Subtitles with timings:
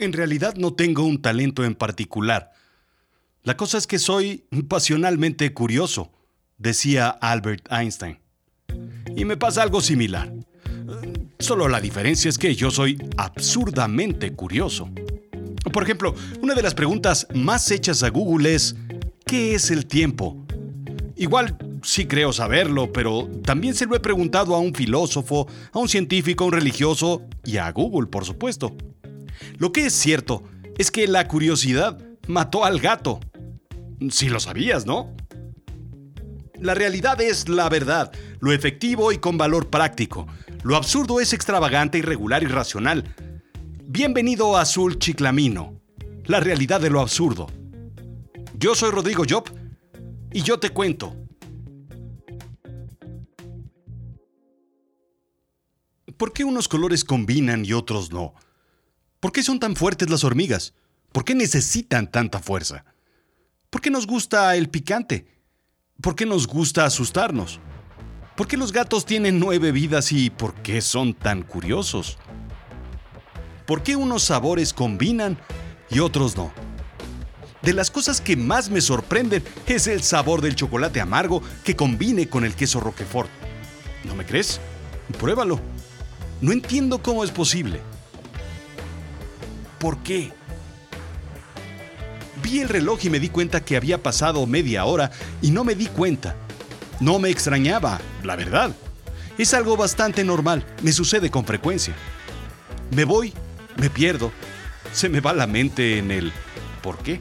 [0.00, 2.52] En realidad no tengo un talento en particular.
[3.42, 6.12] La cosa es que soy pasionalmente curioso,
[6.56, 8.18] decía Albert Einstein.
[9.16, 10.32] Y me pasa algo similar.
[11.40, 14.88] Solo la diferencia es que yo soy absurdamente curioso.
[15.72, 18.76] Por ejemplo, una de las preguntas más hechas a Google es,
[19.26, 20.46] ¿qué es el tiempo?
[21.16, 25.88] Igual sí creo saberlo, pero también se lo he preguntado a un filósofo, a un
[25.88, 28.76] científico, a un religioso y a Google, por supuesto.
[29.58, 30.42] Lo que es cierto
[30.76, 33.20] es que la curiosidad mató al gato.
[34.10, 35.14] Si lo sabías, ¿no?
[36.60, 40.26] La realidad es la verdad, lo efectivo y con valor práctico.
[40.64, 43.14] Lo absurdo es extravagante, irregular y racional.
[43.84, 45.80] Bienvenido a Azul Chiclamino,
[46.24, 47.46] la realidad de lo absurdo.
[48.58, 49.44] Yo soy Rodrigo Job
[50.32, 51.14] y yo te cuento.
[56.16, 58.34] ¿Por qué unos colores combinan y otros no?
[59.20, 60.74] ¿Por qué son tan fuertes las hormigas?
[61.10, 62.84] ¿Por qué necesitan tanta fuerza?
[63.68, 65.26] ¿Por qué nos gusta el picante?
[66.00, 67.58] ¿Por qué nos gusta asustarnos?
[68.36, 72.16] ¿Por qué los gatos tienen nueve vidas y por qué son tan curiosos?
[73.66, 75.36] ¿Por qué unos sabores combinan
[75.90, 76.52] y otros no?
[77.62, 82.28] De las cosas que más me sorprenden es el sabor del chocolate amargo que combine
[82.28, 83.28] con el queso Roquefort.
[84.04, 84.60] ¿No me crees?
[85.18, 85.58] Pruébalo.
[86.40, 87.80] No entiendo cómo es posible.
[89.78, 90.32] ¿Por qué?
[92.42, 95.10] Vi el reloj y me di cuenta que había pasado media hora
[95.42, 96.36] y no me di cuenta.
[97.00, 98.74] No me extrañaba, la verdad.
[99.36, 101.94] Es algo bastante normal, me sucede con frecuencia.
[102.90, 103.32] Me voy,
[103.76, 104.32] me pierdo,
[104.92, 106.32] se me va la mente en el
[106.82, 107.20] ¿por qué?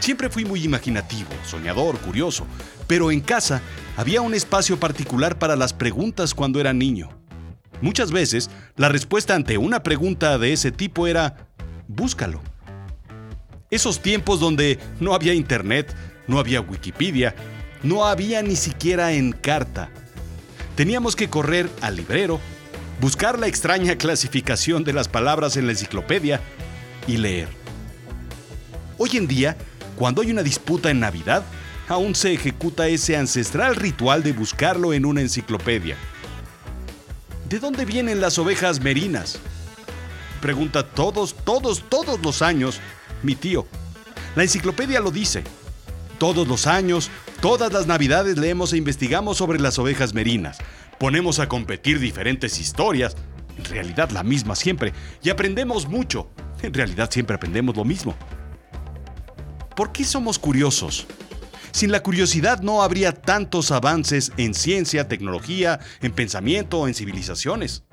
[0.00, 2.46] Siempre fui muy imaginativo, soñador, curioso,
[2.86, 3.60] pero en casa
[3.96, 7.17] había un espacio particular para las preguntas cuando era niño.
[7.80, 11.48] Muchas veces, la respuesta ante una pregunta de ese tipo era,
[11.86, 12.40] búscalo.
[13.70, 15.94] Esos tiempos donde no había internet,
[16.26, 17.34] no había Wikipedia,
[17.82, 19.90] no había ni siquiera en carta.
[20.74, 22.40] Teníamos que correr al librero,
[23.00, 26.40] buscar la extraña clasificación de las palabras en la enciclopedia
[27.06, 27.48] y leer.
[28.96, 29.56] Hoy en día,
[29.96, 31.44] cuando hay una disputa en Navidad,
[31.88, 35.96] aún se ejecuta ese ancestral ritual de buscarlo en una enciclopedia.
[37.48, 39.38] ¿De dónde vienen las ovejas merinas?
[40.42, 42.78] Pregunta todos, todos, todos los años
[43.22, 43.66] mi tío.
[44.36, 45.44] La enciclopedia lo dice.
[46.18, 47.10] Todos los años,
[47.40, 50.58] todas las navidades leemos e investigamos sobre las ovejas merinas.
[50.98, 53.16] Ponemos a competir diferentes historias,
[53.56, 54.92] en realidad la misma siempre,
[55.22, 56.28] y aprendemos mucho.
[56.60, 58.14] En realidad siempre aprendemos lo mismo.
[59.74, 61.06] ¿Por qué somos curiosos?
[61.72, 67.84] Sin la curiosidad no habría tantos avances en ciencia, tecnología, en pensamiento, en civilizaciones.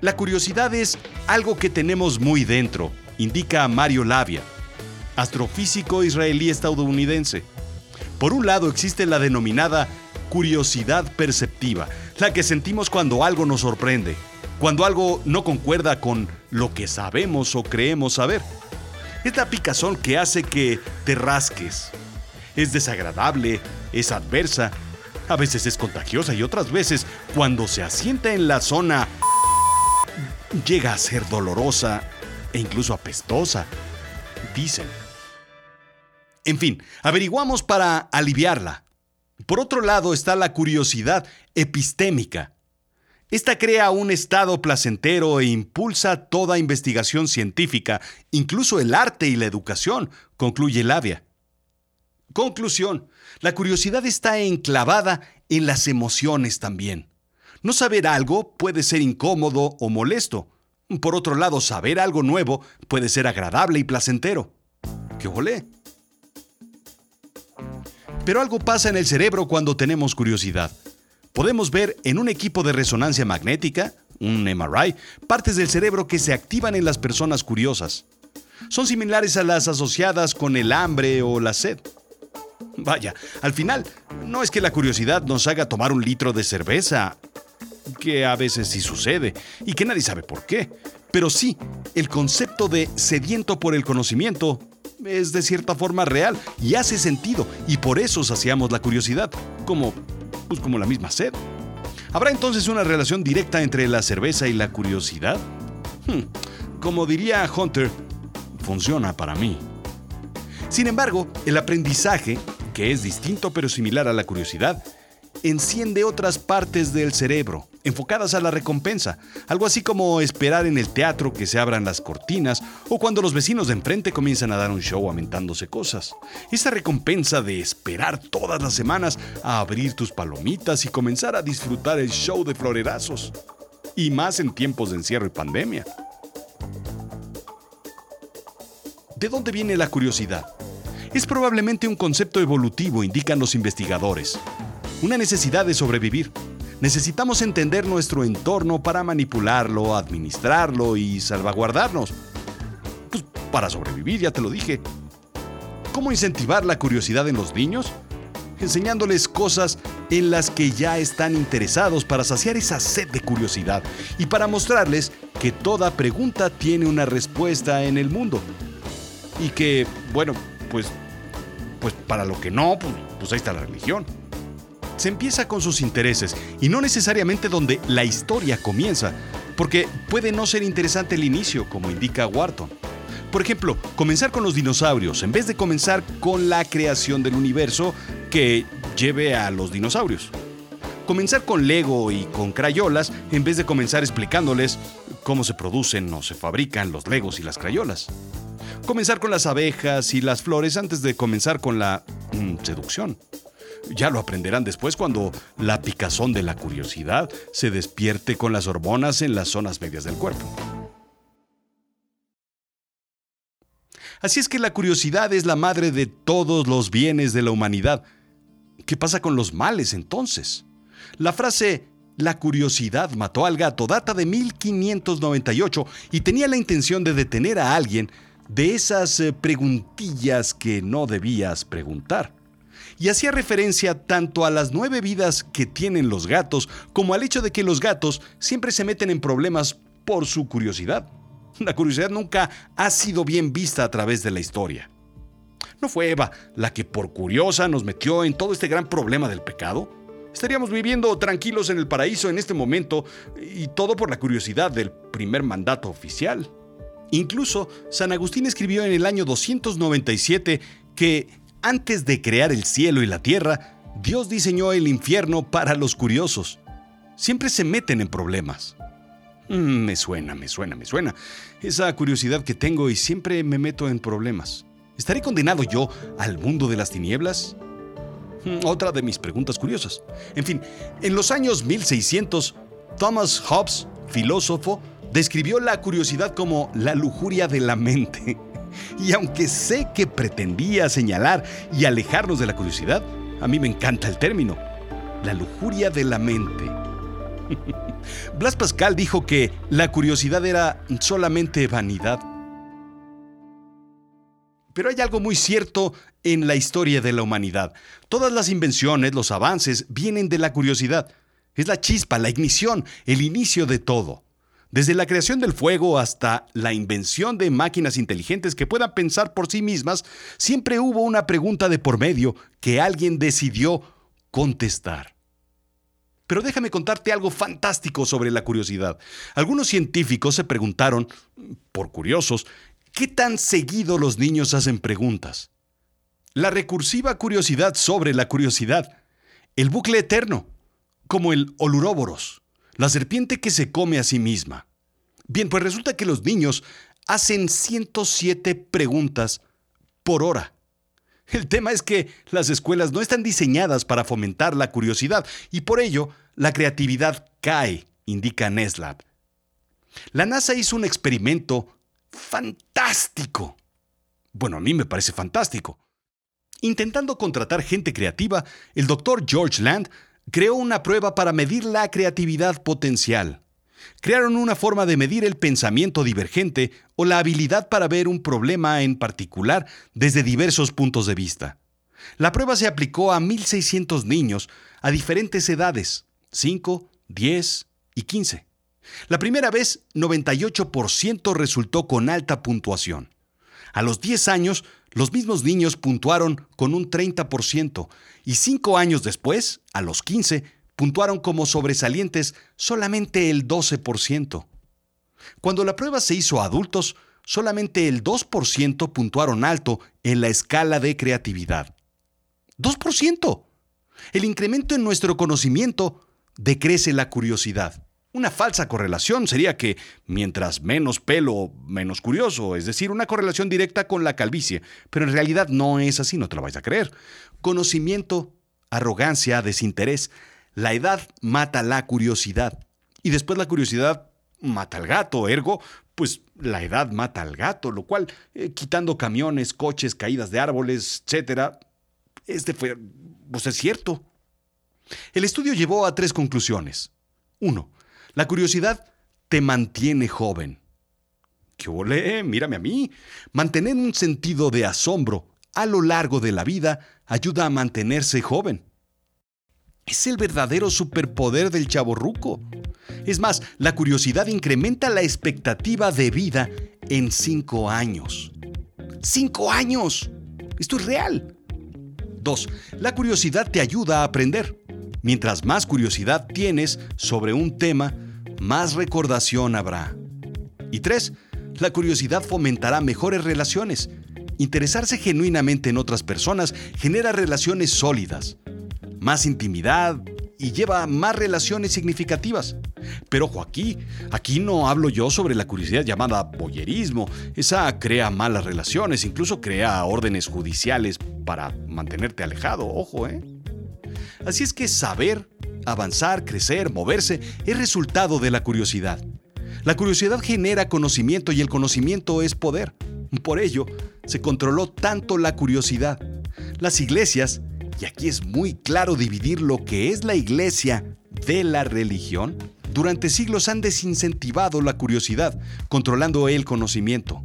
[0.00, 4.42] La curiosidad es algo que tenemos muy dentro, indica Mario Labia,
[5.16, 7.44] astrofísico israelí estadounidense.
[8.18, 9.88] Por un lado existe la denominada
[10.28, 11.88] curiosidad perceptiva,
[12.18, 14.16] la que sentimos cuando algo nos sorprende,
[14.58, 18.42] cuando algo no concuerda con lo que sabemos o creemos saber.
[19.24, 21.90] Es la picazón que hace que te rasques,
[22.56, 23.60] es desagradable,
[23.92, 24.70] es adversa,
[25.28, 29.08] a veces es contagiosa y otras veces, cuando se asienta en la zona,
[30.66, 32.02] llega a ser dolorosa
[32.52, 33.66] e incluso apestosa,
[34.54, 34.86] dicen.
[36.44, 38.84] En fin, averiguamos para aliviarla.
[39.46, 42.52] Por otro lado está la curiosidad epistémica.
[43.30, 49.46] Esta crea un estado placentero e impulsa toda investigación científica, incluso el arte y la
[49.46, 51.24] educación, concluye Labia.
[52.32, 53.08] Conclusión.
[53.40, 57.08] La curiosidad está enclavada en las emociones también.
[57.62, 60.48] No saber algo puede ser incómodo o molesto.
[61.00, 64.52] Por otro lado, saber algo nuevo puede ser agradable y placentero.
[65.18, 65.64] ¡Qué volé!
[68.24, 70.70] Pero algo pasa en el cerebro cuando tenemos curiosidad.
[71.32, 74.94] Podemos ver en un equipo de resonancia magnética, un MRI,
[75.26, 78.04] partes del cerebro que se activan en las personas curiosas.
[78.68, 81.78] Son similares a las asociadas con el hambre o la sed.
[82.76, 83.84] Vaya, al final,
[84.26, 87.16] no es que la curiosidad nos haga tomar un litro de cerveza,
[88.00, 90.70] que a veces sí sucede, y que nadie sabe por qué.
[91.10, 91.56] Pero sí,
[91.94, 94.58] el concepto de sediento por el conocimiento
[95.04, 99.30] es de cierta forma real y hace sentido, y por eso saciamos la curiosidad,
[99.66, 99.92] como,
[100.48, 101.32] pues como la misma sed.
[102.12, 105.38] ¿Habrá entonces una relación directa entre la cerveza y la curiosidad?
[106.06, 106.24] Hmm,
[106.80, 107.90] como diría Hunter,
[108.62, 109.58] funciona para mí.
[110.68, 112.38] Sin embargo, el aprendizaje,
[112.72, 114.82] que es distinto pero similar a la curiosidad,
[115.42, 120.88] enciende otras partes del cerebro, enfocadas a la recompensa, algo así como esperar en el
[120.88, 124.70] teatro que se abran las cortinas o cuando los vecinos de enfrente comienzan a dar
[124.70, 126.14] un show aumentándose cosas.
[126.50, 131.98] Esa recompensa de esperar todas las semanas a abrir tus palomitas y comenzar a disfrutar
[131.98, 133.32] el show de florerazos.
[133.96, 135.84] Y más en tiempos de encierro y pandemia.
[139.16, 140.46] ¿De dónde viene la curiosidad?
[141.14, 144.38] Es probablemente un concepto evolutivo, indican los investigadores.
[145.02, 146.32] Una necesidad de sobrevivir.
[146.80, 152.14] Necesitamos entender nuestro entorno para manipularlo, administrarlo y salvaguardarnos.
[153.10, 154.80] Pues para sobrevivir, ya te lo dije.
[155.92, 157.92] ¿Cómo incentivar la curiosidad en los niños?
[158.58, 159.78] Enseñándoles cosas
[160.08, 163.82] en las que ya están interesados para saciar esa sed de curiosidad
[164.16, 168.40] y para mostrarles que toda pregunta tiene una respuesta en el mundo
[169.44, 170.32] y que, bueno,
[170.70, 170.86] pues,
[171.82, 174.06] pues para lo que no, pues, pues ahí está la religión.
[174.96, 179.12] Se empieza con sus intereses y no necesariamente donde la historia comienza,
[179.56, 182.70] porque puede no ser interesante el inicio, como indica Wharton.
[183.32, 187.94] Por ejemplo, comenzar con los dinosaurios en vez de comenzar con la creación del universo
[188.30, 188.64] que
[188.96, 190.30] lleve a los dinosaurios.
[191.06, 194.78] Comenzar con Lego y con crayolas en vez de comenzar explicándoles
[195.24, 198.06] cómo se producen o se fabrican los Legos y las crayolas
[198.86, 203.18] comenzar con las abejas y las flores antes de comenzar con la mm, seducción.
[203.90, 209.22] Ya lo aprenderán después cuando la picazón de la curiosidad se despierte con las hormonas
[209.22, 210.44] en las zonas medias del cuerpo.
[214.20, 218.04] Así es que la curiosidad es la madre de todos los bienes de la humanidad.
[218.86, 220.64] ¿Qué pasa con los males entonces?
[221.18, 227.14] La frase la curiosidad mató al gato data de 1598 y tenía la intención de
[227.14, 228.12] detener a alguien
[228.48, 232.32] de esas eh, preguntillas que no debías preguntar.
[232.98, 237.42] Y hacía referencia tanto a las nueve vidas que tienen los gatos como al hecho
[237.42, 241.08] de que los gatos siempre se meten en problemas por su curiosidad.
[241.58, 244.90] La curiosidad nunca ha sido bien vista a través de la historia.
[245.80, 249.42] ¿No fue Eva la que por curiosa nos metió en todo este gran problema del
[249.42, 249.92] pecado?
[250.32, 253.04] Estaríamos viviendo tranquilos en el paraíso en este momento
[253.36, 256.48] y todo por la curiosidad del primer mandato oficial.
[257.12, 260.60] Incluso San Agustín escribió en el año 297
[260.96, 261.28] que
[261.60, 266.58] antes de crear el cielo y la tierra, Dios diseñó el infierno para los curiosos.
[267.14, 268.76] Siempre se meten en problemas.
[269.50, 271.14] Mm, me suena, me suena, me suena.
[271.60, 274.64] Esa curiosidad que tengo y siempre me meto en problemas.
[274.96, 277.56] ¿Estaré condenado yo al mundo de las tinieblas?
[278.46, 280.02] Mm, otra de mis preguntas curiosas.
[280.34, 280.62] En fin,
[281.02, 282.54] en los años 1600,
[282.98, 284.80] Thomas Hobbes, filósofo,
[285.12, 288.38] describió la curiosidad como la lujuria de la mente.
[288.98, 293.02] Y aunque sé que pretendía señalar y alejarnos de la curiosidad,
[293.40, 294.56] a mí me encanta el término,
[295.24, 296.64] la lujuria de la mente.
[298.38, 302.20] Blas Pascal dijo que la curiosidad era solamente vanidad.
[304.72, 305.92] Pero hay algo muy cierto
[306.22, 307.74] en la historia de la humanidad.
[308.08, 311.12] Todas las invenciones, los avances, vienen de la curiosidad.
[311.54, 314.24] Es la chispa, la ignición, el inicio de todo.
[314.72, 319.46] Desde la creación del fuego hasta la invención de máquinas inteligentes que puedan pensar por
[319.46, 320.02] sí mismas,
[320.38, 323.82] siempre hubo una pregunta de por medio que alguien decidió
[324.30, 325.14] contestar.
[326.26, 328.98] Pero déjame contarte algo fantástico sobre la curiosidad.
[329.34, 331.06] Algunos científicos se preguntaron,
[331.70, 332.46] por curiosos,
[332.92, 335.50] ¿qué tan seguido los niños hacen preguntas?
[336.32, 338.90] La recursiva curiosidad sobre la curiosidad,
[339.54, 340.46] el bucle eterno,
[341.08, 342.41] como el oluróboros
[342.76, 344.66] la serpiente que se come a sí misma.
[345.26, 346.64] Bien, pues resulta que los niños
[347.06, 349.40] hacen 107 preguntas
[350.02, 350.54] por hora.
[351.26, 355.80] El tema es que las escuelas no están diseñadas para fomentar la curiosidad y por
[355.80, 359.02] ello la creatividad cae, indica Neslab.
[360.12, 361.78] La NASA hizo un experimento
[362.10, 363.56] fantástico.
[364.32, 365.78] Bueno, a mí me parece fantástico.
[366.60, 369.90] Intentando contratar gente creativa, el doctor George Land
[370.30, 373.42] creó una prueba para medir la creatividad potencial.
[374.00, 378.82] Crearon una forma de medir el pensamiento divergente o la habilidad para ver un problema
[378.82, 381.58] en particular desde diversos puntos de vista.
[382.16, 384.48] La prueba se aplicó a 1.600 niños
[384.80, 388.46] a diferentes edades, 5, 10 y 15.
[389.08, 393.11] La primera vez, 98% resultó con alta puntuación.
[393.72, 397.88] A los 10 años, los mismos niños puntuaron con un 30%
[398.24, 400.44] y cinco años después, a los 15,
[400.76, 404.46] puntuaron como sobresalientes solamente el 12%.
[405.40, 410.80] Cuando la prueba se hizo a adultos, solamente el 2% puntuaron alto en la escala
[410.80, 411.74] de creatividad.
[412.58, 413.44] ¡2%!
[414.12, 417.86] El incremento en nuestro conocimiento decrece la curiosidad.
[418.14, 423.88] Una falsa correlación sería que mientras menos pelo, menos curioso, es decir, una correlación directa
[423.88, 426.92] con la calvicie, pero en realidad no es así, no te lo vais a creer.
[427.40, 428.34] Conocimiento,
[428.68, 430.10] arrogancia, desinterés,
[430.54, 432.66] la edad mata la curiosidad
[433.02, 435.62] y después la curiosidad mata al gato, ergo,
[435.94, 441.02] pues la edad mata al gato, lo cual, eh, quitando camiones, coches, caídas de árboles,
[441.06, 441.54] etc.,
[442.26, 442.76] este fue,
[443.30, 444.04] pues es cierto.
[445.14, 446.92] El estudio llevó a tres conclusiones.
[447.40, 447.70] Uno,
[448.14, 448.84] la curiosidad
[449.28, 450.58] te mantiene joven.
[451.56, 452.22] ¿Qué ole?
[452.22, 452.90] Mírame a mí.
[453.32, 458.64] Mantener un sentido de asombro a lo largo de la vida ayuda a mantenerse joven.
[459.86, 462.40] Es el verdadero superpoder del chaborruco.
[463.04, 466.48] Es más, la curiosidad incrementa la expectativa de vida
[466.88, 468.32] en cinco años.
[469.02, 470.10] ¡Cinco años!
[470.58, 471.36] Esto es real.
[472.20, 474.56] Dos, la curiosidad te ayuda a aprender.
[475.02, 477.92] Mientras más curiosidad tienes sobre un tema,
[478.42, 479.96] más recordación habrá.
[480.72, 481.12] Y tres,
[481.60, 483.88] la curiosidad fomentará mejores relaciones.
[484.36, 488.38] Interesarse genuinamente en otras personas genera relaciones sólidas,
[489.00, 490.02] más intimidad
[490.40, 492.56] y lleva más relaciones significativas.
[493.08, 493.78] Pero ojo, aquí,
[494.10, 497.08] aquí no hablo yo sobre la curiosidad llamada boyerismo.
[497.36, 502.66] Esa crea malas relaciones, incluso crea órdenes judiciales para mantenerte alejado.
[502.66, 503.22] Ojo, ¿eh?
[504.26, 505.28] Así es que saber,
[505.66, 509.04] avanzar, crecer, moverse es resultado de la curiosidad.
[509.64, 512.74] La curiosidad genera conocimiento y el conocimiento es poder.
[513.22, 513.66] Por ello,
[514.06, 516.00] se controló tanto la curiosidad.
[516.58, 517.42] Las iglesias,
[517.80, 520.84] y aquí es muy claro dividir lo que es la iglesia
[521.26, 522.36] de la religión,
[522.72, 525.38] durante siglos han desincentivado la curiosidad,
[525.68, 527.22] controlando el conocimiento.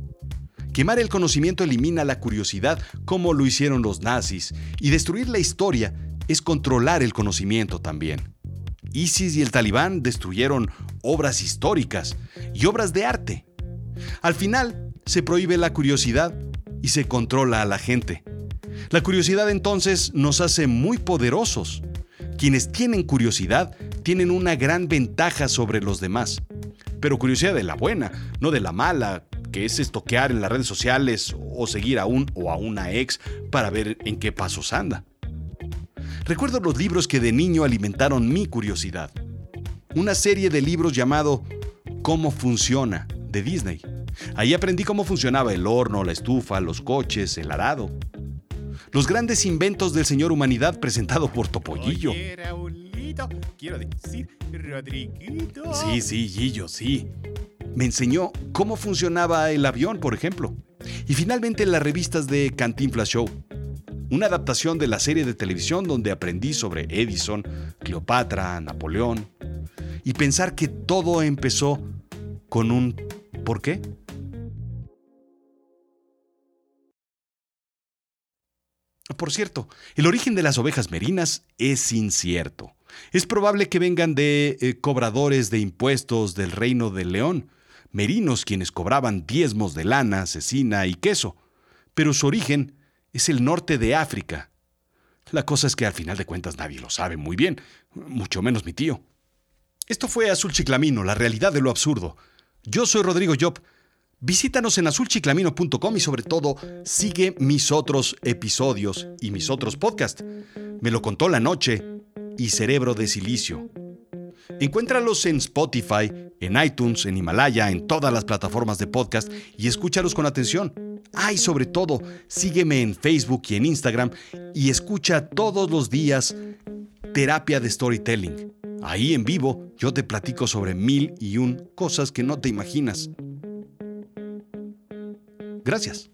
[0.74, 5.94] Quemar el conocimiento elimina la curiosidad como lo hicieron los nazis, y destruir la historia
[6.28, 8.34] es controlar el conocimiento también.
[8.94, 12.18] ISIS y el talibán destruyeron obras históricas
[12.54, 13.46] y obras de arte.
[14.22, 16.34] Al final, se prohíbe la curiosidad
[16.82, 18.24] y se controla a la gente.
[18.90, 21.82] La curiosidad entonces nos hace muy poderosos.
[22.38, 26.42] Quienes tienen curiosidad tienen una gran ventaja sobre los demás.
[27.00, 30.68] Pero curiosidad de la buena, no de la mala, que es estoquear en las redes
[30.68, 33.20] sociales o seguir a un o a una ex
[33.52, 35.04] para ver en qué pasos anda.
[36.28, 39.10] Recuerdo los libros que de niño alimentaron mi curiosidad.
[39.96, 41.46] Una serie de libros llamado
[42.02, 43.82] Cómo funciona, de Disney.
[44.36, 47.90] Ahí aprendí cómo funcionaba el horno, la estufa, los coches, el arado.
[48.92, 52.12] Los grandes inventos del señor humanidad presentado por Topollillo.
[53.58, 55.74] quiero decir, Rodriguito.
[55.74, 57.08] Sí, sí, Gillo, sí.
[57.74, 60.54] Me enseñó cómo funcionaba el avión, por ejemplo.
[61.08, 63.30] Y finalmente las revistas de Cantinflas Show
[64.10, 67.44] una adaptación de la serie de televisión donde aprendí sobre Edison,
[67.80, 69.28] Cleopatra, Napoleón,
[70.04, 71.82] y pensar que todo empezó
[72.50, 72.96] con un
[73.44, 73.82] ¿por qué?
[79.18, 82.74] Por cierto, el origen de las ovejas merinas es incierto.
[83.12, 87.50] Es probable que vengan de eh, cobradores de impuestos del reino del león,
[87.92, 91.36] merinos quienes cobraban diezmos de lana, cecina y queso,
[91.94, 92.77] pero su origen
[93.18, 94.52] es el norte de África.
[95.32, 97.60] La cosa es que al final de cuentas nadie lo sabe muy bien,
[97.94, 99.02] mucho menos mi tío.
[99.88, 102.16] Esto fue Azul Chiclamino, la realidad de lo absurdo.
[102.64, 103.60] Yo soy Rodrigo Job.
[104.20, 110.24] Visítanos en azulchiclamino.com y sobre todo sigue mis otros episodios y mis otros podcasts.
[110.82, 111.84] Me lo contó la noche
[112.38, 113.70] y Cerebro de Silicio.
[114.60, 120.14] Encuéntralos en Spotify, en iTunes, en Himalaya, en todas las plataformas de podcast y escúchalos
[120.14, 120.87] con atención.
[121.20, 124.12] Ah, y sobre todo, sígueme en Facebook y en Instagram
[124.54, 126.36] y escucha todos los días
[127.12, 128.54] Terapia de Storytelling.
[128.84, 133.10] Ahí en vivo yo te platico sobre mil y un cosas que no te imaginas.
[135.66, 136.08] Gracias.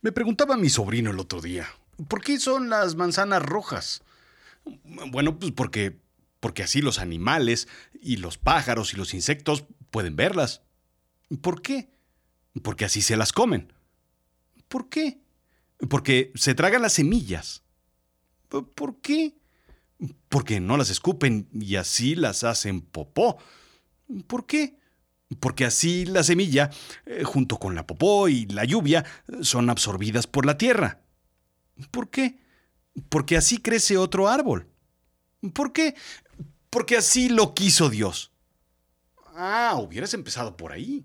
[0.00, 1.68] Me preguntaba mi sobrino el otro día,
[2.08, 4.02] ¿por qué son las manzanas rojas?
[4.84, 6.00] Bueno, pues porque,
[6.40, 7.68] porque así los animales
[8.00, 10.62] y los pájaros y los insectos pueden verlas.
[11.40, 11.90] ¿Por qué?
[12.62, 13.72] Porque así se las comen.
[14.68, 15.20] ¿Por qué?
[15.88, 17.62] Porque se tragan las semillas.
[18.48, 19.34] ¿Por qué?
[20.28, 23.38] Porque no las escupen y así las hacen popó.
[24.26, 24.76] ¿Por qué?
[25.40, 26.70] porque así la semilla,
[27.06, 29.04] eh, junto con la popó y la lluvia,
[29.42, 31.01] son absorbidas por la tierra.
[31.90, 32.38] ¿Por qué?
[33.08, 34.68] Porque así crece otro árbol.
[35.52, 35.94] ¿Por qué?
[36.72, 38.32] porque así lo quiso Dios.
[39.34, 41.04] Ah, hubieras empezado por ahí.